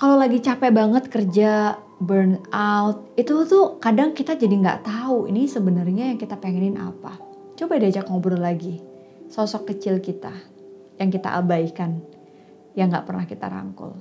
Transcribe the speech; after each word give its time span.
kalau 0.00 0.16
lagi 0.16 0.40
capek 0.40 0.72
banget 0.72 1.12
kerja, 1.12 1.76
burn 2.00 2.40
out, 2.56 3.04
itu 3.20 3.44
tuh 3.44 3.76
kadang 3.84 4.16
kita 4.16 4.32
jadi 4.32 4.56
nggak 4.56 4.88
tahu 4.88 5.28
ini 5.28 5.44
sebenarnya 5.44 6.16
yang 6.16 6.16
kita 6.16 6.40
pengenin 6.40 6.80
apa. 6.80 7.20
Coba 7.52 7.76
diajak 7.76 8.08
ngobrol 8.08 8.40
lagi. 8.40 8.80
Sosok 9.28 9.68
kecil 9.68 10.00
kita 10.00 10.32
yang 10.96 11.12
kita 11.12 11.36
abaikan, 11.36 12.00
yang 12.72 12.88
nggak 12.88 13.04
pernah 13.04 13.28
kita 13.28 13.44
rangkul. 13.52 13.92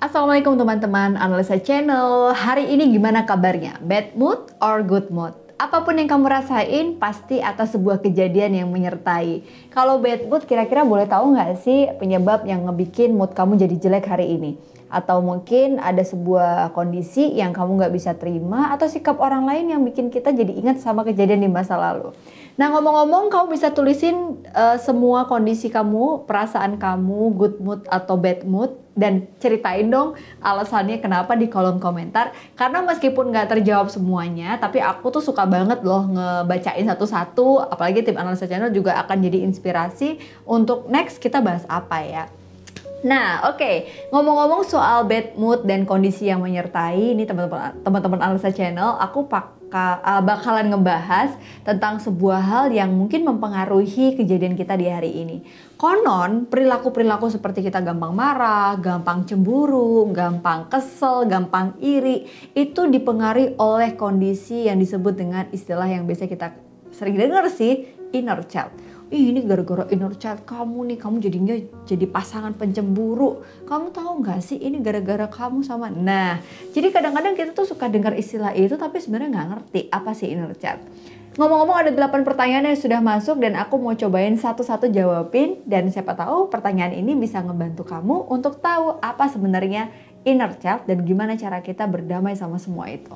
Assalamualaikum 0.00 0.56
teman-teman 0.56 1.20
analisa 1.20 1.60
channel. 1.60 2.32
Hari 2.32 2.72
ini 2.72 2.88
gimana 2.88 3.28
kabarnya? 3.28 3.84
Bad 3.84 4.16
mood 4.16 4.48
or 4.64 4.80
good 4.80 5.12
mood? 5.12 5.36
Apa 5.60 5.84
pun 5.84 5.92
yang 5.92 6.08
kamu 6.08 6.24
rasain 6.24 6.96
pasti 6.96 7.36
atas 7.44 7.76
sebuah 7.76 8.00
kejadian 8.00 8.64
yang 8.64 8.72
menyertai. 8.72 9.44
Kalau 9.68 10.00
bad 10.00 10.24
mood 10.24 10.48
kira-kira 10.48 10.88
boleh 10.88 11.04
tahu 11.04 11.36
nggak 11.36 11.60
sih 11.60 11.92
penyebab 12.00 12.48
yang 12.48 12.64
ngebikin 12.64 13.12
mood 13.12 13.36
kamu 13.36 13.60
jadi 13.60 13.76
jelek 13.76 14.08
hari 14.08 14.40
ini? 14.40 14.56
Atau 14.88 15.20
mungkin 15.20 15.76
ada 15.76 16.00
sebuah 16.00 16.72
kondisi 16.72 17.36
yang 17.36 17.52
kamu 17.52 17.76
nggak 17.76 17.92
bisa 17.92 18.16
terima 18.16 18.72
atau 18.72 18.88
sikap 18.88 19.20
orang 19.20 19.44
lain 19.44 19.68
yang 19.76 19.84
bikin 19.84 20.08
kita 20.08 20.32
jadi 20.32 20.48
ingat 20.48 20.80
sama 20.80 21.04
kejadian 21.04 21.44
di 21.44 21.52
masa 21.52 21.76
lalu. 21.76 22.16
Nah 22.56 22.72
ngomong-ngomong 22.72 23.28
kamu 23.28 23.52
bisa 23.52 23.68
tulisin 23.68 24.40
uh, 24.56 24.80
semua 24.80 25.28
kondisi 25.28 25.68
kamu, 25.68 26.24
perasaan 26.24 26.80
kamu, 26.80 27.36
good 27.36 27.60
mood 27.60 27.84
atau 27.92 28.16
bad 28.16 28.48
mood 28.48 28.80
dan 29.00 29.24
ceritain 29.40 29.88
dong 29.88 30.12
alasannya 30.44 31.00
kenapa 31.00 31.32
di 31.32 31.48
kolom 31.48 31.80
komentar 31.80 32.36
karena 32.52 32.84
meskipun 32.84 33.32
nggak 33.32 33.56
terjawab 33.56 33.88
semuanya 33.88 34.60
tapi 34.60 34.84
aku 34.84 35.08
tuh 35.08 35.24
suka 35.24 35.48
banget 35.48 35.80
loh 35.80 36.04
ngebacain 36.04 36.84
satu-satu 36.84 37.72
apalagi 37.72 38.04
tim 38.04 38.20
analisa 38.20 38.44
channel 38.44 38.68
juga 38.68 39.00
akan 39.00 39.16
jadi 39.24 39.40
inspirasi 39.48 40.20
untuk 40.44 40.92
next 40.92 41.16
kita 41.16 41.40
bahas 41.40 41.64
apa 41.64 42.04
ya 42.04 42.24
Nah, 43.00 43.48
oke. 43.48 43.56
Okay. 43.56 43.76
Ngomong-ngomong 44.12 44.68
soal 44.68 45.08
bad 45.08 45.32
mood 45.40 45.64
dan 45.64 45.88
kondisi 45.88 46.28
yang 46.28 46.44
menyertai, 46.44 47.16
ini 47.16 47.24
teman-teman 47.24 47.80
teman-teman 47.80 48.20
analisa 48.20 48.52
channel, 48.52 49.00
aku 49.00 49.24
pak 49.24 49.59
uh, 49.74 50.22
bakalan 50.22 50.68
ngebahas 50.70 51.34
tentang 51.62 52.02
sebuah 52.02 52.40
hal 52.42 52.66
yang 52.74 52.90
mungkin 52.92 53.22
mempengaruhi 53.24 54.18
kejadian 54.18 54.58
kita 54.58 54.74
di 54.76 54.86
hari 54.90 55.10
ini. 55.22 55.42
Konon, 55.80 56.44
perilaku-perilaku 56.50 57.32
seperti 57.32 57.64
kita 57.64 57.80
gampang 57.80 58.12
marah, 58.12 58.76
gampang 58.76 59.24
cemburu, 59.24 60.10
gampang 60.12 60.68
kesel, 60.68 61.24
gampang 61.24 61.78
iri, 61.80 62.28
itu 62.52 62.84
dipengaruhi 62.84 63.56
oleh 63.56 63.96
kondisi 63.96 64.68
yang 64.68 64.76
disebut 64.76 65.16
dengan 65.16 65.48
istilah 65.48 65.88
yang 65.88 66.04
biasa 66.04 66.28
kita 66.28 66.52
sering 66.92 67.16
dengar 67.16 67.48
sih, 67.48 67.96
inner 68.12 68.44
child 68.44 68.89
Ih, 69.10 69.34
ini 69.34 69.42
gara-gara 69.42 69.90
inner 69.90 70.14
child 70.14 70.46
kamu 70.46 70.94
nih, 70.94 70.98
kamu 71.02 71.18
jadinya 71.18 71.58
jadi 71.82 72.06
pasangan 72.06 72.54
pencemburu. 72.54 73.42
Kamu 73.66 73.90
tahu 73.90 74.22
nggak 74.22 74.38
sih 74.38 74.54
ini 74.62 74.78
gara-gara 74.78 75.26
kamu 75.26 75.66
sama. 75.66 75.90
Nah, 75.90 76.38
jadi 76.70 76.94
kadang-kadang 76.94 77.34
kita 77.34 77.50
tuh 77.50 77.66
suka 77.66 77.90
dengar 77.90 78.14
istilah 78.14 78.54
itu 78.54 78.78
tapi 78.78 79.02
sebenarnya 79.02 79.34
nggak 79.34 79.48
ngerti 79.50 79.80
apa 79.90 80.14
sih 80.14 80.30
inner 80.30 80.54
child. 80.54 80.78
Ngomong-ngomong 81.34 81.78
ada 81.82 81.90
8 81.90 82.22
pertanyaan 82.22 82.70
yang 82.70 82.78
sudah 82.78 83.02
masuk 83.02 83.42
dan 83.42 83.58
aku 83.58 83.82
mau 83.82 83.98
cobain 83.98 84.38
satu-satu 84.38 84.86
jawabin 84.94 85.58
dan 85.66 85.90
siapa 85.90 86.14
tahu 86.14 86.46
pertanyaan 86.46 86.94
ini 86.94 87.18
bisa 87.18 87.42
ngebantu 87.42 87.82
kamu 87.82 88.30
untuk 88.30 88.62
tahu 88.62 89.02
apa 89.02 89.26
sebenarnya 89.26 89.90
inner 90.22 90.54
child 90.62 90.86
dan 90.86 91.02
gimana 91.02 91.34
cara 91.34 91.58
kita 91.58 91.82
berdamai 91.90 92.38
sama 92.38 92.62
semua 92.62 92.86
itu. 92.86 93.10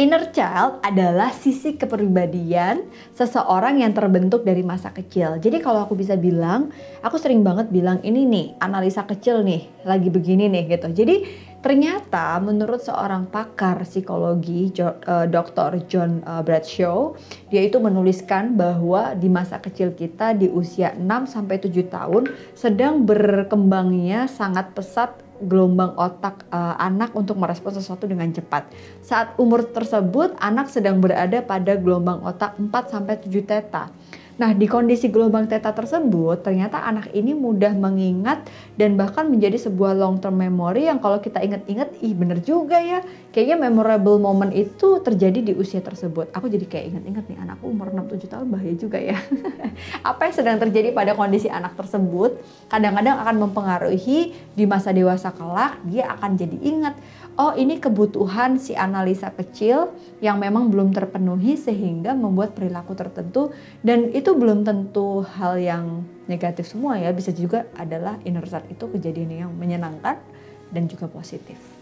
Inner 0.00 0.32
child 0.32 0.80
adalah 0.80 1.28
sisi 1.28 1.76
kepribadian 1.76 2.88
seseorang 3.12 3.84
yang 3.84 3.92
terbentuk 3.92 4.48
dari 4.48 4.64
masa 4.64 4.96
kecil. 4.96 5.36
Jadi 5.36 5.60
kalau 5.60 5.84
aku 5.84 5.92
bisa 5.92 6.16
bilang, 6.16 6.72
aku 7.04 7.20
sering 7.20 7.44
banget 7.44 7.68
bilang 7.68 8.00
ini 8.00 8.24
nih 8.24 8.46
analisa 8.64 9.04
kecil 9.04 9.44
nih, 9.44 9.68
lagi 9.84 10.08
begini 10.08 10.48
nih 10.48 10.72
gitu. 10.72 10.88
Jadi 10.88 11.16
ternyata 11.60 12.40
menurut 12.40 12.80
seorang 12.80 13.28
pakar 13.28 13.84
psikologi 13.84 14.72
eh, 14.72 15.26
Dr. 15.28 15.84
John 15.84 16.24
eh, 16.24 16.40
Bradshaw, 16.48 17.12
dia 17.52 17.60
itu 17.60 17.76
menuliskan 17.76 18.56
bahwa 18.56 19.12
di 19.12 19.28
masa 19.28 19.60
kecil 19.60 19.92
kita 19.92 20.32
di 20.32 20.48
usia 20.48 20.96
6 20.96 21.28
sampai 21.28 21.60
7 21.60 21.76
tahun 21.92 22.24
sedang 22.56 23.04
berkembangnya 23.04 24.32
sangat 24.32 24.72
pesat 24.72 25.12
gelombang 25.40 25.96
otak 25.96 26.44
uh, 26.52 26.76
anak 26.76 27.16
untuk 27.16 27.40
merespon 27.40 27.72
sesuatu 27.72 28.04
dengan 28.04 28.28
cepat. 28.30 28.68
Saat 29.00 29.36
umur 29.40 29.64
tersebut, 29.64 30.36
anak 30.38 30.68
sedang 30.68 31.00
berada 31.00 31.40
pada 31.40 31.74
gelombang 31.76 32.20
otak 32.22 32.56
4 32.60 32.68
sampai 32.92 33.16
7 33.18 33.48
teta. 33.48 33.88
Nah, 34.40 34.56
di 34.56 34.64
kondisi 34.64 35.12
gelombang 35.12 35.52
theta 35.52 35.68
tersebut, 35.68 36.40
ternyata 36.40 36.80
anak 36.80 37.12
ini 37.12 37.36
mudah 37.36 37.76
mengingat 37.76 38.48
dan 38.72 38.96
bahkan 38.96 39.28
menjadi 39.28 39.68
sebuah 39.68 39.92
long 39.92 40.16
term 40.16 40.40
memory 40.40 40.88
yang 40.88 40.96
kalau 40.96 41.20
kita 41.20 41.44
ingat-ingat, 41.44 42.00
ih 42.00 42.16
bener 42.16 42.40
juga 42.40 42.80
ya. 42.80 43.04
Kayaknya 43.36 43.68
memorable 43.68 44.16
moment 44.16 44.48
itu 44.56 44.96
terjadi 45.04 45.44
di 45.44 45.52
usia 45.52 45.84
tersebut. 45.84 46.32
Aku 46.32 46.48
jadi 46.48 46.64
kayak 46.64 46.88
ingat-ingat 46.88 47.24
nih, 47.28 47.36
anakku 47.36 47.68
umur 47.68 47.92
6-7 47.92 48.32
tahun 48.32 48.46
bahaya 48.48 48.74
juga 48.80 48.96
ya. 48.96 49.20
Apa 50.08 50.32
yang 50.32 50.34
sedang 50.40 50.56
terjadi 50.56 50.96
pada 50.96 51.12
kondisi 51.12 51.52
anak 51.52 51.76
tersebut, 51.76 52.40
kadang-kadang 52.72 53.20
akan 53.20 53.36
mempengaruhi 53.44 54.32
di 54.56 54.64
masa 54.64 54.88
dewasa 54.96 55.36
kelak, 55.36 55.76
dia 55.84 56.16
akan 56.16 56.40
jadi 56.40 56.56
ingat 56.64 56.96
oh 57.40 57.56
ini 57.56 57.80
kebutuhan 57.80 58.60
si 58.60 58.76
analisa 58.76 59.32
kecil 59.32 59.96
yang 60.20 60.36
memang 60.36 60.68
belum 60.68 60.92
terpenuhi 60.92 61.56
sehingga 61.56 62.12
membuat 62.12 62.52
perilaku 62.52 62.92
tertentu 62.92 63.56
dan 63.80 64.12
itu 64.12 64.36
belum 64.36 64.68
tentu 64.68 65.24
hal 65.24 65.56
yang 65.56 66.04
negatif 66.28 66.68
semua 66.68 67.00
ya 67.00 67.08
bisa 67.16 67.32
juga 67.32 67.64
adalah 67.80 68.20
inner 68.28 68.44
itu 68.68 68.84
kejadian 68.92 69.48
yang 69.48 69.52
menyenangkan 69.56 70.20
dan 70.68 70.84
juga 70.84 71.08
positif. 71.08 71.79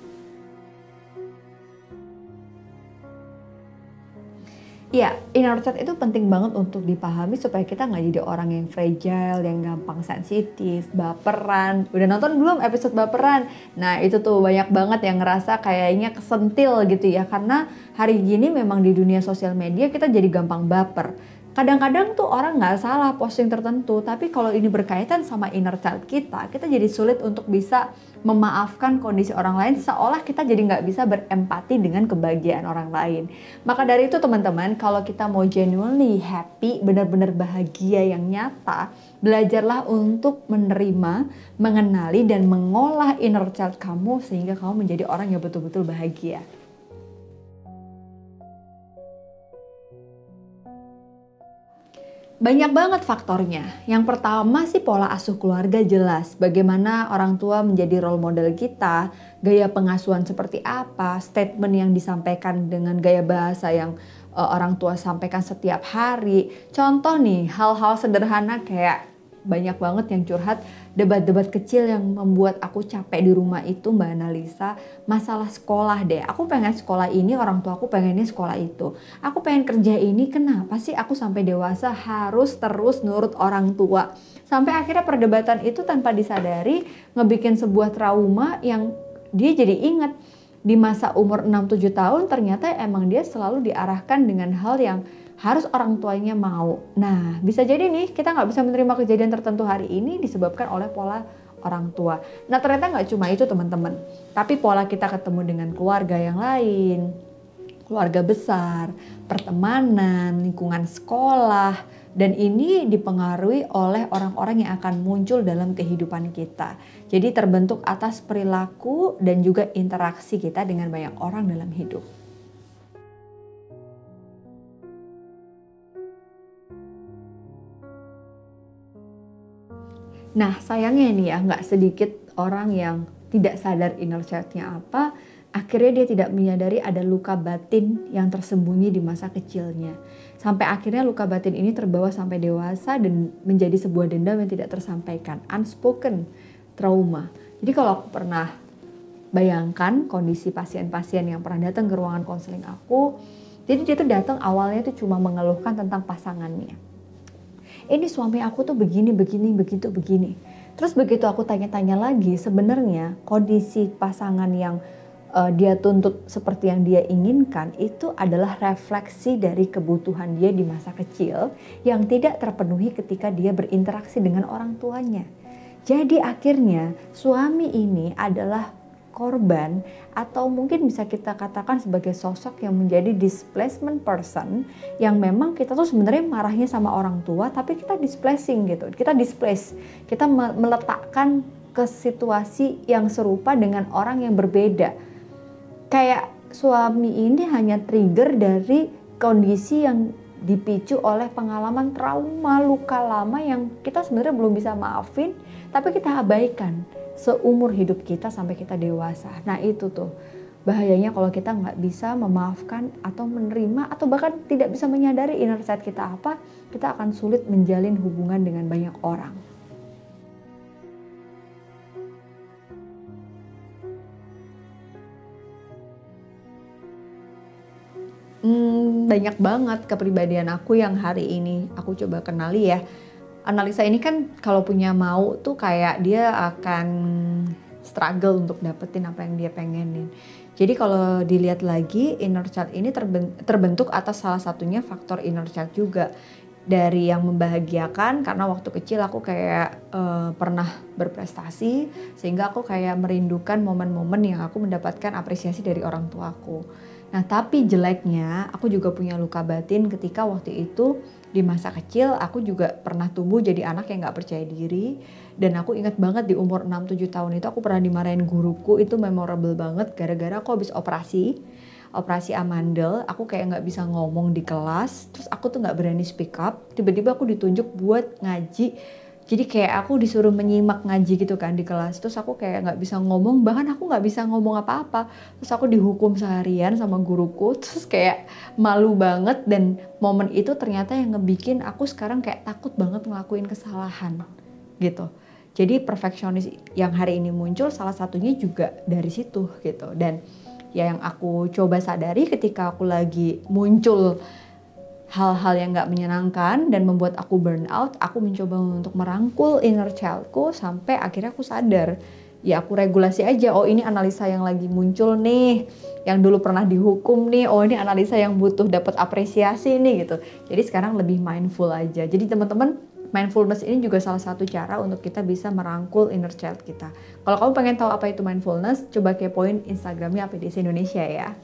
Ya, 4.89 5.21
inner 5.37 5.61
child 5.61 5.85
itu 5.85 5.93
penting 6.01 6.33
banget 6.33 6.57
untuk 6.57 6.81
dipahami 6.81 7.37
supaya 7.37 7.61
kita 7.61 7.85
nggak 7.85 8.09
jadi 8.09 8.21
orang 8.25 8.49
yang 8.57 8.67
fragile, 8.73 9.45
yang 9.45 9.61
gampang 9.61 10.01
sensitif, 10.01 10.89
baperan. 10.97 11.85
Udah 11.93 12.09
nonton 12.09 12.41
belum 12.41 12.65
episode 12.65 12.97
baperan? 12.97 13.53
Nah 13.77 14.01
itu 14.01 14.17
tuh 14.25 14.41
banyak 14.41 14.73
banget 14.73 15.05
yang 15.05 15.21
ngerasa 15.21 15.61
kayaknya 15.61 16.17
kesentil 16.17 16.89
gitu 16.89 17.05
ya. 17.05 17.29
Karena 17.29 17.69
hari 18.01 18.17
gini 18.25 18.49
memang 18.49 18.81
di 18.81 18.97
dunia 18.97 19.21
sosial 19.21 19.53
media 19.53 19.93
kita 19.93 20.09
jadi 20.09 20.25
gampang 20.33 20.65
baper 20.65 21.13
kadang-kadang 21.59 22.15
tuh 22.15 22.31
orang 22.31 22.63
nggak 22.63 22.79
salah 22.79 23.19
posting 23.19 23.51
tertentu 23.51 23.99
tapi 23.99 24.31
kalau 24.31 24.55
ini 24.55 24.71
berkaitan 24.71 25.27
sama 25.27 25.51
inner 25.51 25.75
child 25.83 26.07
kita 26.07 26.47
kita 26.55 26.71
jadi 26.71 26.87
sulit 26.87 27.19
untuk 27.19 27.51
bisa 27.51 27.91
memaafkan 28.23 29.03
kondisi 29.03 29.35
orang 29.35 29.59
lain 29.59 29.75
seolah 29.75 30.23
kita 30.23 30.47
jadi 30.47 30.71
nggak 30.71 30.87
bisa 30.87 31.03
berempati 31.03 31.83
dengan 31.83 32.07
kebahagiaan 32.07 32.63
orang 32.63 32.95
lain. 32.95 33.23
Maka 33.67 33.83
dari 33.83 34.07
itu 34.07 34.23
teman-teman 34.23 34.79
kalau 34.79 35.03
kita 35.03 35.27
mau 35.27 35.43
genuinely 35.51 36.23
happy 36.23 36.79
benar-benar 36.79 37.35
bahagia 37.35 38.07
yang 38.07 38.31
nyata 38.31 38.95
belajarlah 39.19 39.83
untuk 39.91 40.47
menerima 40.47 41.27
mengenali 41.59 42.23
dan 42.23 42.47
mengolah 42.47 43.19
inner 43.19 43.51
child 43.51 43.83
kamu 43.83 44.23
sehingga 44.23 44.55
kamu 44.55 44.87
menjadi 44.87 45.11
orang 45.11 45.35
yang 45.35 45.43
betul-betul 45.43 45.83
bahagia 45.83 46.39
Banyak 52.39 52.71
banget 52.71 53.03
faktornya. 53.03 53.83
Yang 53.91 54.15
pertama 54.15 54.63
sih 54.63 54.79
pola 54.79 55.11
asuh 55.11 55.43
keluarga 55.43 55.83
jelas. 55.83 56.39
Bagaimana 56.39 57.11
orang 57.11 57.35
tua 57.35 57.67
menjadi 57.67 57.99
role 57.99 58.23
model 58.23 58.55
kita, 58.55 59.11
gaya 59.43 59.67
pengasuhan 59.67 60.23
seperti 60.23 60.63
apa, 60.63 61.19
statement 61.19 61.75
yang 61.75 61.91
disampaikan 61.91 62.71
dengan 62.71 62.95
gaya 63.03 63.27
bahasa 63.27 63.75
yang 63.75 63.99
uh, 64.39 64.55
orang 64.55 64.79
tua 64.79 64.95
sampaikan 64.95 65.43
setiap 65.43 65.83
hari. 65.83 66.55
Contoh 66.71 67.19
nih, 67.19 67.51
hal-hal 67.51 67.99
sederhana 67.99 68.63
kayak 68.63 69.08
banyak 69.49 69.81
banget 69.81 70.07
yang 70.13 70.23
curhat. 70.29 70.61
Debat-debat 70.93 71.49
kecil 71.49 71.89
yang 71.89 72.05
membuat 72.05 72.61
aku 72.61 72.85
capek 72.85 73.25
di 73.25 73.33
rumah 73.33 73.65
itu 73.65 73.89
Mbak 73.89 74.11
Analisa. 74.13 74.77
Masalah 75.09 75.49
sekolah 75.49 76.05
deh. 76.05 76.21
Aku 76.29 76.45
pengen 76.45 76.77
sekolah 76.77 77.09
ini 77.09 77.33
orang 77.33 77.65
tua 77.65 77.81
aku 77.81 77.89
pengennya 77.89 78.29
sekolah 78.29 78.61
itu. 78.61 78.93
Aku 79.25 79.41
pengen 79.41 79.65
kerja 79.65 79.97
ini 79.97 80.29
kenapa 80.29 80.77
sih 80.77 80.93
aku 80.93 81.17
sampai 81.17 81.49
dewasa 81.49 81.89
harus 81.91 82.61
terus 82.61 83.01
nurut 83.01 83.33
orang 83.41 83.73
tua? 83.73 84.13
Sampai 84.45 84.77
akhirnya 84.77 85.09
perdebatan 85.09 85.65
itu 85.65 85.81
tanpa 85.89 86.13
disadari 86.13 86.85
ngebikin 87.17 87.57
sebuah 87.57 87.97
trauma 87.97 88.61
yang 88.61 88.93
dia 89.33 89.57
jadi 89.57 89.75
ingat. 89.75 90.13
Di 90.59 90.75
masa 90.75 91.15
umur 91.15 91.47
6-7 91.47 91.95
tahun 91.95 92.23
ternyata 92.29 92.69
emang 92.77 93.09
dia 93.09 93.25
selalu 93.25 93.71
diarahkan 93.71 94.27
dengan 94.27 94.53
hal 94.59 94.77
yang 94.77 95.01
harus 95.39 95.65
orang 95.71 96.03
tuanya 96.03 96.35
mau. 96.35 96.83
Nah, 96.99 97.39
bisa 97.43 97.63
jadi 97.63 97.87
nih 97.87 98.11
kita 98.11 98.35
nggak 98.35 98.51
bisa 98.51 98.61
menerima 98.67 98.93
kejadian 98.99 99.31
tertentu 99.31 99.63
hari 99.63 99.87
ini 99.87 100.19
disebabkan 100.19 100.67
oleh 100.67 100.91
pola 100.91 101.23
orang 101.63 101.95
tua. 101.95 102.19
Nah, 102.51 102.59
ternyata 102.59 102.91
nggak 102.91 103.07
cuma 103.11 103.31
itu 103.31 103.47
teman-teman, 103.47 103.99
tapi 104.35 104.59
pola 104.59 104.87
kita 104.87 105.07
ketemu 105.11 105.41
dengan 105.47 105.69
keluarga 105.75 106.19
yang 106.19 106.39
lain, 106.39 107.15
keluarga 107.87 108.23
besar, 108.23 108.91
pertemanan, 109.27 110.43
lingkungan 110.43 110.87
sekolah, 110.87 111.75
Dan 112.19 112.35
ini 112.35 112.91
dipengaruhi 112.91 113.71
oleh 113.71 114.11
orang-orang 114.11 114.67
yang 114.67 114.75
akan 114.81 115.07
muncul 115.07 115.47
dalam 115.47 115.77
kehidupan 115.77 116.35
kita. 116.35 116.75
Jadi 117.07 117.31
terbentuk 117.31 117.79
atas 117.87 118.19
perilaku 118.19 119.15
dan 119.23 119.39
juga 119.47 119.71
interaksi 119.77 120.41
kita 120.41 120.67
dengan 120.67 120.91
banyak 120.91 121.15
orang 121.23 121.47
dalam 121.47 121.71
hidup. 121.71 122.18
Nah 130.39 130.63
sayangnya 130.63 131.11
nih 131.11 131.27
ya 131.35 131.43
nggak 131.43 131.67
sedikit 131.67 132.11
orang 132.39 132.71
yang 132.71 133.11
tidak 133.35 133.59
sadar 133.59 133.99
inner 133.99 134.23
child-nya 134.23 134.79
apa, 134.79 135.13
akhirnya 135.51 136.01
dia 136.01 136.07
tidak 136.15 136.31
menyadari 136.31 136.79
ada 136.79 137.03
luka 137.03 137.35
batin 137.35 138.07
yang 138.15 138.31
tersembunyi 138.31 138.95
di 138.95 139.03
masa 139.03 139.35
kecilnya. 139.35 139.99
Sampai 140.39 140.71
akhirnya 140.71 141.03
luka 141.03 141.27
batin 141.27 141.59
ini 141.59 141.75
terbawa 141.75 142.15
sampai 142.15 142.39
dewasa 142.39 143.03
dan 143.03 143.35
menjadi 143.43 143.75
sebuah 143.83 144.15
dendam 144.15 144.39
yang 144.39 144.47
tidak 144.47 144.71
tersampaikan, 144.71 145.43
unspoken 145.51 146.31
trauma. 146.79 147.35
Jadi 147.59 147.75
kalau 147.75 147.99
aku 147.99 148.15
pernah 148.15 148.55
bayangkan 149.35 150.07
kondisi 150.07 150.55
pasien-pasien 150.55 151.27
yang 151.27 151.43
pernah 151.43 151.69
datang 151.69 151.91
ke 151.91 151.99
ruangan 151.99 152.23
konseling 152.23 152.63
aku, 152.63 153.19
jadi 153.67 153.83
dia 153.83 153.95
tuh 153.99 154.09
datang 154.09 154.39
awalnya 154.39 154.87
tuh 154.87 155.05
cuma 155.05 155.19
mengeluhkan 155.19 155.75
tentang 155.75 156.07
pasangannya. 156.07 156.88
Ini 157.89 158.05
suami 158.05 158.45
aku 158.45 158.69
tuh 158.69 158.77
begini, 158.77 159.17
begini, 159.17 159.57
begitu, 159.57 159.89
begini 159.89 160.37
Terus 160.79 160.95
begitu 160.95 161.27
aku 161.27 161.43
tanya-tanya 161.43 161.99
lagi, 161.99 162.39
sebenarnya 162.39 163.19
kondisi 163.27 163.91
pasangan 163.91 164.47
yang 164.55 164.79
uh, 165.35 165.51
dia 165.51 165.75
tuntut 165.75 166.23
seperti 166.31 166.71
yang 166.71 166.87
dia 166.87 167.03
inginkan 167.03 167.75
itu 167.83 168.15
adalah 168.15 168.55
refleksi 168.63 169.35
dari 169.43 169.67
kebutuhan 169.67 170.39
dia 170.39 170.55
di 170.55 170.63
masa 170.63 170.95
kecil 170.95 171.51
yang 171.83 172.07
tidak 172.07 172.39
terpenuhi 172.39 172.95
ketika 172.95 173.35
dia 173.35 173.51
berinteraksi 173.51 174.23
dengan 174.23 174.47
orang 174.47 174.79
tuanya. 174.79 175.27
Jadi 175.83 176.23
akhirnya 176.23 176.95
suami 177.11 177.75
ini 177.75 178.15
adalah 178.15 178.71
korban 179.19 179.83
atau 180.15 180.47
mungkin 180.47 180.87
bisa 180.87 181.03
kita 181.03 181.35
katakan 181.35 181.83
sebagai 181.83 182.15
sosok 182.15 182.63
yang 182.63 182.79
menjadi 182.79 183.11
displacement 183.11 183.99
person 184.07 184.63
yang 185.03 185.19
memang 185.19 185.59
kita 185.59 185.75
tuh 185.75 185.83
sebenarnya 185.83 186.23
marahnya 186.23 186.71
sama 186.71 186.95
orang 186.95 187.27
tua 187.27 187.51
tapi 187.51 187.75
kita 187.75 187.99
displacing 187.99 188.71
gitu. 188.71 188.95
Kita 188.95 189.11
displace. 189.11 189.75
Kita 190.07 190.31
meletakkan 190.31 191.43
ke 191.75 191.83
situasi 191.83 192.87
yang 192.87 193.11
serupa 193.11 193.59
dengan 193.59 193.91
orang 193.91 194.23
yang 194.23 194.39
berbeda. 194.39 194.95
Kayak 195.91 196.31
suami 196.55 197.27
ini 197.27 197.43
hanya 197.51 197.83
trigger 197.83 198.39
dari 198.39 198.87
kondisi 199.19 199.83
yang 199.83 200.15
dipicu 200.39 201.03
oleh 201.03 201.27
pengalaman 201.35 201.91
trauma 201.91 202.63
luka 202.63 203.03
lama 203.03 203.43
yang 203.43 203.67
kita 203.83 204.07
sebenarnya 204.07 204.35
belum 204.39 204.55
bisa 204.55 204.71
maafin 204.79 205.35
tapi 205.75 205.91
kita 205.91 206.23
abaikan 206.23 206.87
seumur 207.19 207.75
hidup 207.75 208.07
kita 208.07 208.31
sampai 208.31 208.55
kita 208.55 208.79
dewasa. 208.79 209.43
Nah 209.43 209.59
itu 209.59 209.91
tuh 209.91 210.15
bahayanya 210.63 211.11
kalau 211.11 211.35
kita 211.35 211.51
nggak 211.51 211.77
bisa 211.83 212.15
memaafkan 212.15 212.95
atau 213.03 213.27
menerima 213.27 213.91
atau 213.91 214.07
bahkan 214.07 214.39
tidak 214.47 214.71
bisa 214.71 214.87
menyadari 214.87 215.43
inner 215.43 215.59
child 215.67 215.83
kita 215.83 216.15
apa, 216.15 216.39
kita 216.71 216.95
akan 216.95 217.11
sulit 217.11 217.43
menjalin 217.51 217.99
hubungan 217.99 218.39
dengan 218.47 218.71
banyak 218.71 218.95
orang. 219.03 219.35
Hmm, 228.39 229.11
banyak 229.11 229.35
banget 229.43 229.91
kepribadian 229.91 230.47
aku 230.47 230.79
yang 230.79 230.95
hari 230.95 231.27
ini 231.27 231.67
aku 231.75 231.99
coba 231.99 232.23
kenali 232.23 232.71
ya 232.71 232.87
analisa 233.49 233.81
ini 233.81 233.97
kan 233.97 234.37
kalau 234.45 234.61
punya 234.61 234.93
mau 234.93 235.41
tuh 235.41 235.57
kayak 235.57 236.05
dia 236.05 236.29
akan 236.53 236.87
struggle 237.81 238.45
untuk 238.45 238.61
dapetin 238.61 239.09
apa 239.09 239.25
yang 239.25 239.41
dia 239.41 239.49
pengenin. 239.49 240.13
Jadi 240.53 240.77
kalau 240.77 241.25
dilihat 241.25 241.65
lagi 241.65 242.21
inner 242.21 242.45
child 242.45 242.77
ini 242.77 242.93
terbentuk 243.43 243.89
atas 243.89 244.21
salah 244.21 244.43
satunya 244.43 244.85
faktor 244.85 245.25
inner 245.25 245.49
child 245.49 245.73
juga 245.73 246.13
dari 246.69 247.09
yang 247.09 247.25
membahagiakan 247.25 248.21
karena 248.21 248.45
waktu 248.45 248.69
kecil 248.69 249.01
aku 249.01 249.25
kayak 249.25 249.89
uh, 249.89 250.37
pernah 250.37 250.69
berprestasi 251.01 251.89
sehingga 252.13 252.53
aku 252.53 252.61
kayak 252.61 253.01
merindukan 253.01 253.57
momen-momen 253.65 254.21
yang 254.37 254.45
aku 254.45 254.61
mendapatkan 254.61 255.17
apresiasi 255.17 255.65
dari 255.65 255.81
orang 255.81 256.13
tuaku. 256.13 256.69
Nah 257.09 257.25
tapi 257.25 257.65
jeleknya 257.65 258.53
aku 258.53 258.69
juga 258.69 258.93
punya 258.93 259.17
luka 259.17 259.41
batin 259.41 259.89
ketika 259.89 260.29
waktu 260.29 260.69
itu 260.69 261.01
di 261.29 261.45
masa 261.45 261.69
kecil 261.69 262.17
aku 262.17 262.41
juga 262.41 262.73
pernah 262.73 263.13
tumbuh 263.13 263.45
jadi 263.45 263.69
anak 263.69 263.93
yang 263.93 264.09
gak 264.09 264.17
percaya 264.17 264.45
diri. 264.49 264.97
Dan 265.39 265.55
aku 265.55 265.79
ingat 265.79 265.95
banget 266.01 266.27
di 266.27 266.35
umur 266.35 266.67
6-7 266.67 266.99
tahun 267.15 267.39
itu 267.39 267.47
aku 267.47 267.63
pernah 267.63 267.79
dimarahin 267.79 268.27
guruku 268.27 268.83
itu 268.83 268.99
memorable 268.99 269.55
banget. 269.55 269.95
Gara-gara 269.95 270.43
aku 270.43 270.59
habis 270.59 270.75
operasi 270.75 271.39
operasi 271.89 272.37
amandel 272.37 273.01
aku 273.09 273.25
kayak 273.25 273.49
nggak 273.49 273.65
bisa 273.65 273.85
ngomong 273.87 274.37
di 274.37 274.45
kelas. 274.45 275.09
Terus 275.15 275.29
aku 275.33 275.49
tuh 275.49 275.65
nggak 275.65 275.77
berani 275.77 276.05
speak 276.05 276.37
up. 276.37 276.69
Tiba-tiba 276.77 277.17
aku 277.17 277.25
ditunjuk 277.25 277.77
buat 277.77 278.21
ngaji 278.21 278.77
jadi 279.29 279.45
kayak 279.45 279.85
aku 279.85 280.01
disuruh 280.01 280.33
menyimak 280.33 280.89
ngaji 280.89 281.21
gitu 281.21 281.37
kan 281.37 281.53
di 281.53 281.61
kelas. 281.61 282.01
Terus 282.01 282.17
aku 282.17 282.41
kayak 282.41 282.65
nggak 282.65 282.79
bisa 282.81 282.97
ngomong 282.97 283.45
bahkan 283.45 283.69
aku 283.69 283.85
nggak 283.85 284.01
bisa 284.01 284.25
ngomong 284.25 284.57
apa-apa. 284.65 285.05
Terus 285.37 285.53
aku 285.53 285.69
dihukum 285.69 286.17
seharian 286.17 286.73
sama 286.81 286.97
guruku 286.97 287.53
terus 287.61 287.85
kayak 287.85 288.25
malu 288.57 288.97
banget. 288.97 289.45
Dan 289.45 289.77
momen 290.01 290.33
itu 290.33 290.57
ternyata 290.57 290.97
yang 290.97 291.13
ngebikin 291.13 291.61
aku 291.61 291.85
sekarang 291.85 292.25
kayak 292.25 292.49
takut 292.49 292.73
banget 292.81 293.05
ngelakuin 293.05 293.45
kesalahan 293.45 294.25
gitu. 294.81 295.13
Jadi 295.53 295.85
perfeksionis 295.85 296.49
yang 296.73 296.97
hari 296.97 297.21
ini 297.21 297.29
muncul 297.29 297.69
salah 297.69 297.93
satunya 297.93 298.33
juga 298.33 298.81
dari 298.89 299.13
situ 299.13 299.45
gitu. 299.61 299.93
Dan 299.93 300.25
ya 300.73 300.89
yang 300.89 301.05
aku 301.05 301.53
coba 301.53 301.85
sadari 301.85 302.25
ketika 302.25 302.73
aku 302.73 302.89
lagi 302.89 303.45
muncul 303.53 304.25
hal-hal 305.09 305.55
yang 305.57 305.73
gak 305.73 305.89
menyenangkan 305.89 306.69
dan 306.69 306.85
membuat 306.85 307.17
aku 307.17 307.41
burn 307.41 307.65
out, 307.73 307.97
aku 308.01 308.21
mencoba 308.21 308.61
untuk 308.61 308.93
merangkul 308.93 309.61
inner 309.65 309.89
childku 309.89 310.53
sampai 310.53 311.01
akhirnya 311.01 311.33
aku 311.33 311.41
sadar. 311.41 311.97
Ya 312.39 312.63
aku 312.63 312.79
regulasi 312.79 313.27
aja, 313.27 313.51
oh 313.51 313.67
ini 313.67 313.83
analisa 313.83 314.31
yang 314.31 314.47
lagi 314.47 314.71
muncul 314.71 315.19
nih, 315.19 315.67
yang 316.07 316.23
dulu 316.23 316.39
pernah 316.39 316.63
dihukum 316.63 317.27
nih, 317.35 317.51
oh 317.51 317.67
ini 317.67 317.75
analisa 317.75 318.15
yang 318.15 318.39
butuh 318.39 318.71
dapat 318.71 318.95
apresiasi 318.95 319.75
nih 319.83 320.07
gitu. 320.07 320.23
Jadi 320.47 320.63
sekarang 320.63 320.95
lebih 320.95 321.19
mindful 321.19 321.67
aja. 321.67 322.07
Jadi 322.07 322.31
teman-teman 322.31 322.79
mindfulness 323.11 323.65
ini 323.65 323.83
juga 323.83 323.99
salah 323.99 324.21
satu 324.21 324.47
cara 324.47 324.79
untuk 324.79 325.03
kita 325.03 325.25
bisa 325.25 325.51
merangkul 325.51 326.13
inner 326.15 326.31
child 326.31 326.63
kita. 326.63 326.93
Kalau 327.27 327.37
kamu 327.43 327.53
pengen 327.57 327.75
tahu 327.81 327.91
apa 327.91 328.07
itu 328.07 328.23
mindfulness, 328.23 328.87
coba 328.93 329.17
kepoin 329.19 329.65
Instagramnya 329.67 330.29
APDC 330.31 330.63
Indonesia 330.63 331.03
ya. 331.03 331.35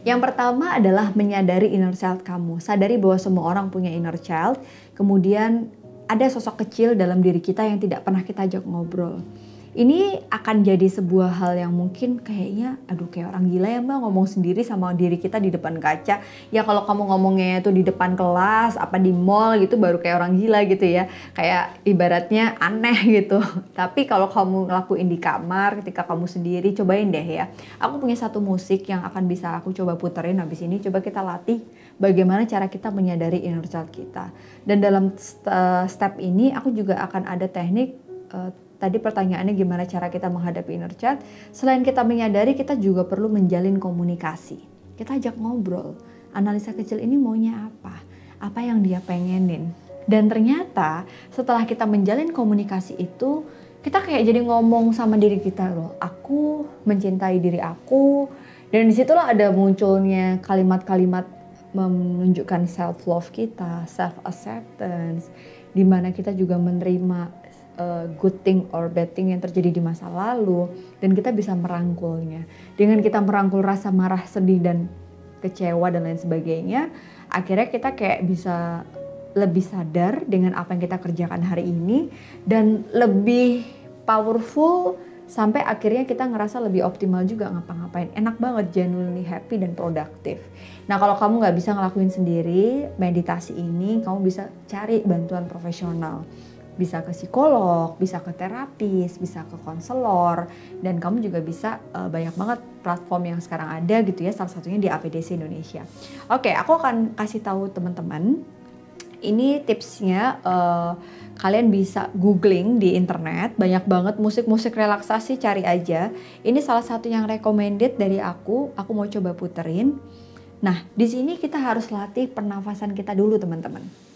Yang 0.00 0.20
pertama 0.30 0.80
adalah 0.80 1.12
menyadari 1.12 1.76
inner 1.76 1.92
child 1.92 2.24
kamu. 2.24 2.56
Sadari 2.62 2.96
bahwa 2.96 3.20
semua 3.20 3.44
orang 3.52 3.68
punya 3.68 3.92
inner 3.92 4.16
child. 4.16 4.56
Kemudian 4.96 5.68
ada 6.10 6.26
sosok 6.26 6.66
kecil 6.66 6.98
dalam 6.98 7.22
diri 7.22 7.38
kita 7.38 7.62
yang 7.62 7.78
tidak 7.78 8.02
pernah 8.02 8.26
kita 8.26 8.42
ajak 8.48 8.66
ngobrol 8.66 9.22
ini 9.70 10.18
akan 10.34 10.66
jadi 10.66 10.82
sebuah 10.90 11.30
hal 11.30 11.54
yang 11.54 11.70
mungkin 11.70 12.18
kayaknya 12.18 12.74
aduh 12.90 13.06
kayak 13.06 13.30
orang 13.30 13.46
gila 13.46 13.68
ya 13.70 13.78
mbak 13.78 13.98
ngomong 14.02 14.26
sendiri 14.26 14.66
sama 14.66 14.90
diri 14.98 15.14
kita 15.14 15.38
di 15.38 15.54
depan 15.54 15.78
kaca. 15.78 16.18
Ya 16.50 16.62
kalau 16.66 16.82
kamu 16.82 17.06
ngomongnya 17.06 17.62
itu 17.62 17.70
di 17.70 17.86
depan 17.86 18.18
kelas 18.18 18.74
apa 18.74 18.98
di 18.98 19.14
mall 19.14 19.62
gitu 19.62 19.78
baru 19.78 20.02
kayak 20.02 20.16
orang 20.18 20.34
gila 20.42 20.66
gitu 20.66 20.82
ya. 20.90 21.06
Kayak 21.38 21.78
ibaratnya 21.86 22.58
aneh 22.58 22.98
gitu. 23.22 23.38
Tapi 23.70 24.10
kalau 24.10 24.26
kamu 24.26 24.66
ngelakuin 24.66 25.06
di 25.06 25.18
kamar 25.22 25.78
ketika 25.86 26.02
kamu 26.02 26.26
sendiri 26.26 26.74
cobain 26.74 27.06
deh 27.14 27.22
ya. 27.22 27.46
Aku 27.78 28.02
punya 28.02 28.18
satu 28.18 28.42
musik 28.42 28.90
yang 28.90 29.06
akan 29.06 29.30
bisa 29.30 29.54
aku 29.54 29.70
coba 29.70 29.94
puterin 29.94 30.42
habis 30.42 30.66
ini. 30.66 30.82
Coba 30.82 30.98
kita 30.98 31.22
latih 31.22 31.62
bagaimana 31.94 32.42
cara 32.42 32.66
kita 32.66 32.90
menyadari 32.90 33.46
inner 33.46 33.62
child 33.70 33.94
kita. 33.94 34.34
Dan 34.66 34.82
dalam 34.82 35.14
eh, 35.46 35.84
step 35.86 36.18
ini 36.18 36.50
aku 36.50 36.74
juga 36.74 36.98
akan 37.06 37.22
ada 37.30 37.46
teknik 37.46 37.94
uh, 38.34 38.50
Tadi 38.80 38.96
pertanyaannya 38.96 39.52
gimana 39.52 39.84
cara 39.84 40.08
kita 40.08 40.32
menghadapi 40.32 40.72
inner 40.72 40.96
child? 40.96 41.20
Selain 41.52 41.84
kita 41.84 42.00
menyadari, 42.00 42.56
kita 42.56 42.80
juga 42.80 43.04
perlu 43.04 43.28
menjalin 43.28 43.76
komunikasi. 43.76 44.56
Kita 44.96 45.20
ajak 45.20 45.36
ngobrol. 45.36 46.00
Analisa 46.32 46.72
kecil 46.72 47.04
ini 47.04 47.20
maunya 47.20 47.68
apa? 47.68 48.00
Apa 48.40 48.64
yang 48.64 48.80
dia 48.80 49.04
pengenin? 49.04 49.68
Dan 50.08 50.32
ternyata 50.32 51.04
setelah 51.28 51.68
kita 51.68 51.84
menjalin 51.84 52.32
komunikasi 52.32 52.96
itu, 52.96 53.44
kita 53.84 54.00
kayak 54.00 54.24
jadi 54.24 54.40
ngomong 54.48 54.96
sama 54.96 55.20
diri 55.20 55.44
kita 55.44 55.68
loh. 55.68 56.00
Aku 56.00 56.64
mencintai 56.88 57.36
diri 57.36 57.60
aku. 57.60 58.32
Dan 58.72 58.88
di 58.88 58.94
situlah 58.96 59.28
ada 59.28 59.52
munculnya 59.52 60.40
kalimat-kalimat 60.40 61.28
menunjukkan 61.76 62.66
self 62.66 63.04
love 63.06 63.30
kita, 63.30 63.84
self 63.86 64.16
acceptance, 64.26 65.28
di 65.70 65.86
mana 65.86 66.10
kita 66.10 66.34
juga 66.34 66.58
menerima 66.58 67.39
uh, 67.80 68.04
good 68.20 68.44
thing 68.44 68.68
or 68.76 68.92
bad 68.92 69.16
thing 69.16 69.32
yang 69.32 69.40
terjadi 69.40 69.72
di 69.72 69.80
masa 69.80 70.12
lalu 70.12 70.68
dan 71.00 71.16
kita 71.16 71.32
bisa 71.32 71.56
merangkulnya. 71.56 72.44
Dengan 72.76 73.00
kita 73.00 73.24
merangkul 73.24 73.64
rasa 73.64 73.88
marah, 73.88 74.22
sedih 74.28 74.60
dan 74.60 74.92
kecewa 75.40 75.88
dan 75.88 76.04
lain 76.04 76.20
sebagainya, 76.20 76.92
akhirnya 77.32 77.72
kita 77.72 77.96
kayak 77.96 78.28
bisa 78.28 78.84
lebih 79.32 79.62
sadar 79.64 80.26
dengan 80.28 80.58
apa 80.58 80.74
yang 80.76 80.82
kita 80.84 80.98
kerjakan 81.00 81.40
hari 81.40 81.64
ini 81.64 82.10
dan 82.44 82.84
lebih 82.92 83.62
powerful 84.04 84.98
sampai 85.30 85.62
akhirnya 85.62 86.02
kita 86.02 86.26
ngerasa 86.26 86.58
lebih 86.58 86.82
optimal 86.82 87.22
juga 87.22 87.46
ngapa-ngapain. 87.54 88.10
Enak 88.18 88.42
banget, 88.42 88.74
genuinely 88.74 89.22
happy 89.22 89.62
dan 89.62 89.78
produktif. 89.78 90.42
Nah 90.90 90.98
kalau 90.98 91.14
kamu 91.14 91.46
nggak 91.46 91.54
bisa 91.54 91.70
ngelakuin 91.70 92.10
sendiri 92.10 92.90
meditasi 92.98 93.54
ini, 93.54 94.02
kamu 94.02 94.26
bisa 94.26 94.50
cari 94.66 95.06
bantuan 95.06 95.46
profesional. 95.46 96.26
Bisa 96.78 97.04
ke 97.04 97.12
psikolog, 97.12 97.96
bisa 97.98 98.20
ke 98.20 98.32
terapis, 98.32 99.18
bisa 99.18 99.44
ke 99.48 99.56
konselor, 99.62 100.48
dan 100.80 100.96
kamu 100.96 101.24
juga 101.24 101.38
bisa 101.42 101.82
uh, 101.92 102.08
banyak 102.08 102.34
banget 102.36 102.60
platform 102.80 103.36
yang 103.36 103.40
sekarang 103.40 103.68
ada 103.82 104.00
gitu 104.04 104.24
ya, 104.24 104.32
salah 104.32 104.48
satunya 104.48 104.80
di 104.80 104.88
APDC 104.88 105.36
Indonesia. 105.36 105.84
Oke, 106.32 106.54
aku 106.56 106.80
akan 106.80 107.14
kasih 107.18 107.44
tahu 107.44 107.68
teman-teman 107.68 108.40
ini 109.20 109.60
tipsnya 109.64 110.40
uh, 110.42 110.96
kalian 111.40 111.72
bisa 111.72 112.12
googling 112.16 112.80
di 112.80 112.96
internet 112.96 113.56
banyak 113.56 113.84
banget 113.84 114.14
musik-musik 114.20 114.76
relaksasi 114.76 115.40
cari 115.40 115.64
aja. 115.64 116.12
Ini 116.44 116.60
salah 116.60 116.84
satu 116.84 117.08
yang 117.08 117.28
recommended 117.28 117.96
dari 117.96 118.20
aku 118.20 118.72
aku 118.76 118.90
mau 118.92 119.08
coba 119.08 119.36
puterin. 119.36 119.96
Nah 120.60 120.84
di 120.92 121.06
sini 121.08 121.36
kita 121.40 121.56
harus 121.56 121.88
latih 121.88 122.28
pernafasan 122.28 122.92
kita 122.92 123.16
dulu 123.16 123.40
teman-teman 123.40 124.09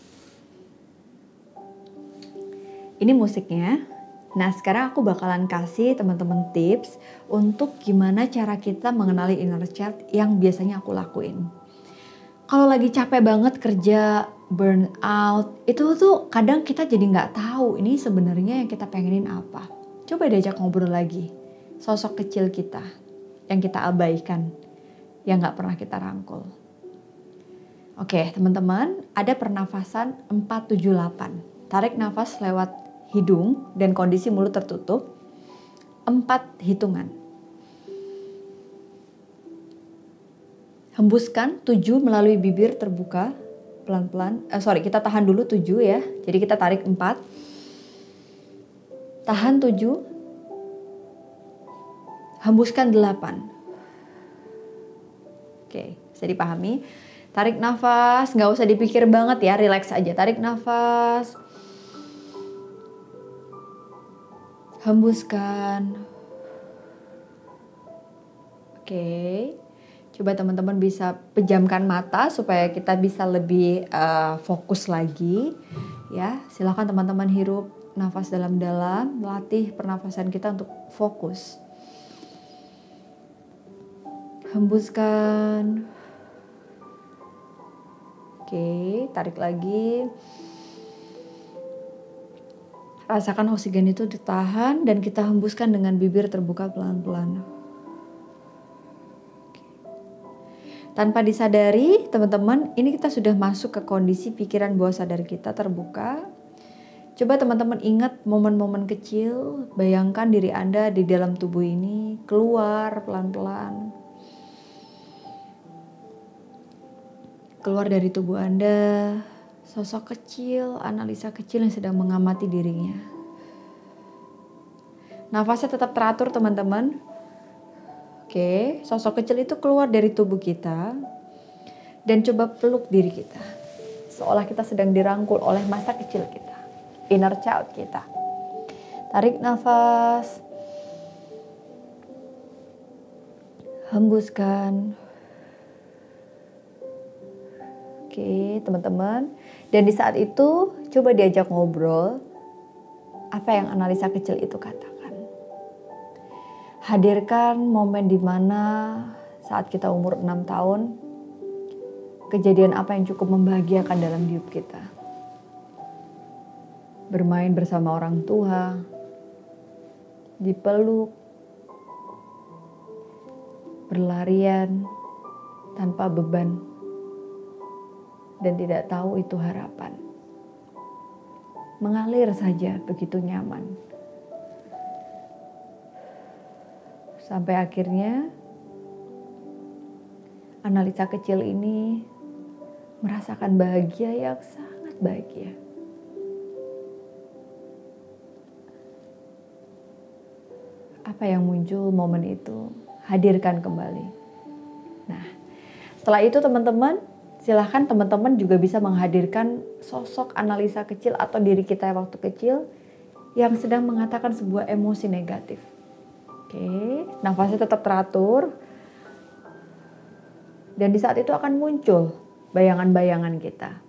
ini 3.00 3.12
musiknya 3.12 3.94
Nah, 4.34 4.50
sekarang 4.50 4.90
aku 4.90 5.06
bakalan 5.06 5.46
kasih 5.46 5.94
teman-teman 5.94 6.50
tips 6.50 6.98
untuk 7.30 7.78
gimana 7.78 8.26
cara 8.26 8.58
kita 8.58 8.90
mengenali 8.90 9.38
inner 9.38 9.62
child 9.70 10.10
yang 10.10 10.42
biasanya 10.42 10.82
aku 10.82 10.90
lakuin. 10.90 11.46
Kalau 12.50 12.66
lagi 12.66 12.90
capek 12.90 13.22
banget 13.22 13.62
kerja, 13.62 14.26
burn 14.50 14.90
out, 15.00 15.54
itu 15.70 15.94
tuh 15.94 16.26
kadang 16.34 16.66
kita 16.66 16.84
jadi 16.84 17.06
nggak 17.06 17.30
tahu 17.38 17.78
ini 17.78 17.94
sebenarnya 17.94 18.66
yang 18.66 18.68
kita 18.68 18.90
pengenin 18.90 19.30
apa. 19.30 19.70
Coba 20.04 20.26
diajak 20.26 20.58
ngobrol 20.58 20.90
lagi. 20.90 21.30
Sosok 21.78 22.26
kecil 22.26 22.50
kita 22.50 22.82
yang 23.46 23.62
kita 23.62 23.86
abaikan, 23.86 24.50
yang 25.22 25.38
nggak 25.38 25.56
pernah 25.56 25.78
kita 25.78 25.96
rangkul. 25.96 26.42
Oke, 27.94 28.34
teman-teman, 28.34 29.06
ada 29.14 29.32
pernafasan 29.38 30.18
478. 30.26 31.70
Tarik 31.70 31.94
nafas 31.94 32.42
lewat 32.42 32.83
hidung 33.14 33.70
dan 33.78 33.94
kondisi 33.94 34.28
mulut 34.28 34.50
tertutup. 34.50 35.14
Empat 36.04 36.44
hitungan. 36.60 37.08
Hembuskan 40.94 41.58
tujuh 41.64 41.98
melalui 41.98 42.36
bibir 42.38 42.76
terbuka 42.78 43.34
pelan-pelan. 43.86 44.46
Eh, 44.50 44.60
sorry, 44.62 44.82
kita 44.82 45.00
tahan 45.02 45.24
dulu 45.26 45.46
7 45.46 45.80
ya. 45.80 46.00
Jadi 46.02 46.36
kita 46.38 46.54
tarik 46.58 46.84
4. 46.86 47.18
Tahan 49.24 49.54
7. 49.58 50.04
Hembuskan 52.44 52.92
8. 52.92 53.40
Oke, 55.64 55.96
bisa 56.12 56.24
dipahami. 56.28 56.84
Tarik 57.34 57.58
nafas, 57.58 58.30
nggak 58.30 58.54
usah 58.54 58.62
dipikir 58.62 59.10
banget 59.10 59.42
ya, 59.42 59.58
relax 59.58 59.90
aja. 59.90 60.14
Tarik 60.14 60.38
nafas. 60.38 61.43
Hembuskan. 64.84 65.96
Oke. 68.76 69.56
Coba 70.14 70.36
teman-teman 70.36 70.76
bisa 70.76 71.18
pejamkan 71.32 71.88
mata 71.88 72.28
supaya 72.28 72.68
kita 72.70 72.94
bisa 73.00 73.24
lebih 73.24 73.88
uh, 73.90 74.36
fokus 74.44 74.86
lagi. 74.86 75.56
Ya, 76.12 76.38
silakan 76.52 76.86
teman-teman 76.86 77.26
hirup 77.32 77.72
nafas 77.96 78.30
dalam-dalam, 78.30 79.24
latih 79.24 79.72
pernafasan 79.74 80.28
kita 80.30 80.54
untuk 80.54 80.70
fokus. 80.92 81.58
Hembuskan. 84.54 85.88
Oke, 88.44 89.08
tarik 89.10 89.40
lagi. 89.40 90.06
Rasakan 93.14 93.54
oksigen 93.54 93.86
itu 93.86 94.10
ditahan 94.10 94.82
dan 94.82 94.98
kita 94.98 95.22
hembuskan 95.22 95.70
dengan 95.70 95.94
bibir 96.02 96.26
terbuka 96.26 96.66
pelan-pelan. 96.66 97.46
Tanpa 100.98 101.22
disadari, 101.22 102.10
teman-teman, 102.10 102.74
ini 102.74 102.90
kita 102.90 103.14
sudah 103.14 103.38
masuk 103.38 103.78
ke 103.78 103.80
kondisi 103.86 104.34
pikiran 104.34 104.74
bawah 104.74 104.90
sadar 104.90 105.22
kita 105.22 105.54
terbuka. 105.54 106.26
Coba 107.14 107.38
teman-teman 107.38 107.78
ingat 107.86 108.18
momen-momen 108.26 108.90
kecil, 108.90 109.70
bayangkan 109.78 110.34
diri 110.34 110.50
Anda 110.50 110.90
di 110.90 111.06
dalam 111.06 111.38
tubuh 111.38 111.62
ini 111.62 112.18
keluar 112.26 113.06
pelan-pelan. 113.06 113.94
Keluar 117.62 117.86
dari 117.86 118.10
tubuh 118.10 118.42
Anda, 118.42 119.22
sosok 119.74 120.14
kecil, 120.14 120.78
analisa 120.78 121.34
kecil 121.34 121.66
yang 121.66 121.74
sedang 121.74 121.98
mengamati 121.98 122.46
dirinya. 122.46 122.94
Nafasnya 125.34 125.74
tetap 125.74 125.90
teratur 125.90 126.30
teman-teman. 126.30 127.02
Oke, 128.22 128.78
sosok 128.86 129.18
kecil 129.18 129.42
itu 129.42 129.58
keluar 129.58 129.90
dari 129.90 130.14
tubuh 130.14 130.38
kita 130.38 130.94
dan 132.06 132.22
coba 132.22 132.54
peluk 132.54 132.86
diri 132.86 133.10
kita. 133.10 133.42
Seolah 134.14 134.46
kita 134.46 134.62
sedang 134.62 134.94
dirangkul 134.94 135.42
oleh 135.42 135.66
masa 135.66 135.98
kecil 135.98 136.22
kita, 136.30 136.56
inner 137.10 137.34
child 137.42 137.74
kita. 137.74 138.06
Tarik 139.10 139.42
nafas. 139.42 140.38
Hembuskan. 143.90 144.94
Oke, 148.14 148.62
teman-teman. 148.62 149.26
Dan 149.74 149.90
di 149.90 149.90
saat 149.90 150.14
itu 150.14 150.78
coba 150.94 151.10
diajak 151.10 151.50
ngobrol 151.50 152.22
apa 153.34 153.50
yang 153.50 153.66
analisa 153.74 154.06
kecil 154.06 154.38
itu 154.38 154.54
kata 154.54 154.94
hadirkan 156.84 157.56
momen 157.56 158.12
di 158.12 158.20
mana 158.20 158.62
saat 159.40 159.72
kita 159.72 159.88
umur 159.88 160.20
6 160.20 160.44
tahun 160.44 160.80
kejadian 162.28 162.76
apa 162.76 162.92
yang 162.92 163.08
cukup 163.08 163.32
membahagiakan 163.32 163.96
dalam 164.04 164.28
hidup 164.28 164.44
kita. 164.52 164.84
Bermain 167.08 167.56
bersama 167.56 167.96
orang 167.96 168.28
tua, 168.28 168.76
dipeluk, 170.40 171.08
berlarian 173.88 174.84
tanpa 175.80 176.12
beban 176.12 176.60
dan 178.44 178.60
tidak 178.60 178.92
tahu 178.92 179.16
itu 179.16 179.40
harapan. 179.40 179.96
Mengalir 181.80 182.28
saja 182.36 182.76
begitu 182.84 183.16
nyaman. 183.24 183.64
Sampai 187.24 187.56
akhirnya 187.56 188.28
analisa 190.60 191.08
kecil 191.08 191.40
ini 191.40 192.04
merasakan 193.00 193.56
bahagia 193.56 194.12
yang 194.12 194.40
sangat 194.44 194.96
bahagia. 195.00 195.52
Apa 201.04 201.28
yang 201.28 201.44
muncul 201.44 201.92
momen 201.92 202.24
itu, 202.24 202.72
hadirkan 203.08 203.60
kembali. 203.60 204.08
Nah, 205.04 205.24
setelah 206.00 206.24
itu 206.24 206.40
teman-teman, 206.40 207.00
silahkan 207.44 207.84
teman-teman 207.84 208.40
juga 208.40 208.56
bisa 208.56 208.80
menghadirkan 208.80 209.60
sosok 209.84 210.32
analisa 210.32 210.88
kecil 210.88 211.12
atau 211.20 211.36
diri 211.36 211.60
kita 211.60 211.92
waktu 211.92 212.16
kecil 212.16 212.64
yang 213.36 213.52
sedang 213.60 213.84
mengatakan 213.84 214.32
sebuah 214.32 214.64
emosi 214.72 215.06
negatif 215.12 215.60
Oke, 216.54 217.02
nafasnya 217.18 217.66
tetap 217.66 217.82
teratur. 217.82 218.54
Dan 220.78 220.94
di 220.94 221.02
saat 221.02 221.18
itu 221.18 221.34
akan 221.34 221.58
muncul 221.58 222.14
bayangan-bayangan 222.54 223.42
kita. 223.42 223.82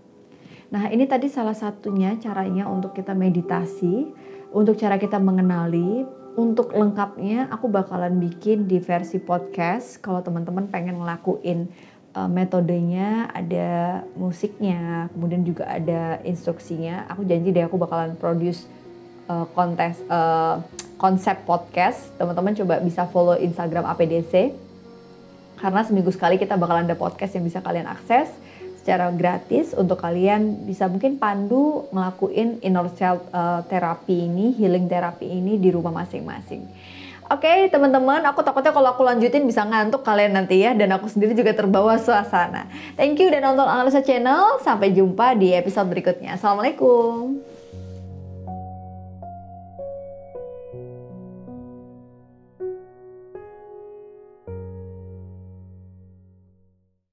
Nah, 0.73 0.89
ini 0.89 1.05
tadi 1.05 1.29
salah 1.29 1.53
satunya 1.53 2.17
caranya 2.17 2.65
untuk 2.65 2.97
kita 2.97 3.13
meditasi, 3.13 4.09
untuk 4.49 4.81
cara 4.81 4.97
kita 4.97 5.21
mengenali. 5.21 6.25
Untuk 6.35 6.75
lengkapnya 6.75 7.47
aku 7.47 7.71
bakalan 7.71 8.19
bikin 8.19 8.67
di 8.67 8.81
versi 8.83 9.23
podcast 9.23 10.03
kalau 10.03 10.19
teman-teman 10.19 10.67
pengen 10.67 10.99
ngelakuin 10.99 11.71
uh, 12.15 12.31
metodenya, 12.31 13.29
ada 13.35 14.01
musiknya, 14.15 15.11
kemudian 15.11 15.43
juga 15.43 15.67
ada 15.67 16.23
instruksinya. 16.23 17.05
Aku 17.11 17.27
janji 17.27 17.51
deh 17.51 17.67
aku 17.67 17.75
bakalan 17.75 18.15
produce 18.15 18.65
uh, 19.27 19.45
kontes 19.51 19.99
uh, 20.07 20.63
konsep 20.95 21.43
podcast, 21.43 22.15
teman-teman 22.15 22.55
coba 22.55 22.79
bisa 22.79 23.03
follow 23.11 23.35
Instagram 23.35 23.83
APDC 23.91 24.55
karena 25.59 25.81
seminggu 25.87 26.11
sekali 26.11 26.35
kita 26.35 26.59
bakal 26.59 26.83
ada 26.83 26.95
podcast 26.95 27.35
yang 27.35 27.47
bisa 27.47 27.63
kalian 27.63 27.87
akses 27.87 28.27
secara 28.79 29.09
gratis 29.09 29.73
untuk 29.73 29.97
kalian 29.97 30.67
bisa 30.67 30.85
mungkin 30.85 31.17
pandu 31.17 31.89
ngelakuin 31.89 32.61
inner 32.61 32.85
child 32.93 33.25
uh, 33.33 33.65
terapi 33.65 34.29
ini, 34.29 34.53
healing 34.53 34.85
terapi 34.85 35.25
ini 35.25 35.57
di 35.57 35.73
rumah 35.73 35.89
masing-masing. 35.89 36.69
Oke 37.25 37.49
okay, 37.49 37.73
teman-teman, 37.73 38.21
aku 38.21 38.45
takutnya 38.45 38.69
kalau 38.69 38.93
aku 38.93 39.01
lanjutin 39.01 39.49
bisa 39.49 39.65
ngantuk 39.65 40.05
kalian 40.05 40.37
nanti 40.37 40.61
ya 40.61 40.77
dan 40.77 40.93
aku 40.93 41.09
sendiri 41.09 41.33
juga 41.33 41.57
terbawa 41.57 41.97
suasana. 41.97 42.69
Thank 42.93 43.17
you 43.17 43.33
dan 43.33 43.41
nonton 43.41 43.65
analisa 43.65 44.05
channel. 44.05 44.61
Sampai 44.61 44.93
jumpa 44.93 45.33
di 45.33 45.49
episode 45.57 45.89
berikutnya. 45.89 46.37
Assalamualaikum. 46.37 47.54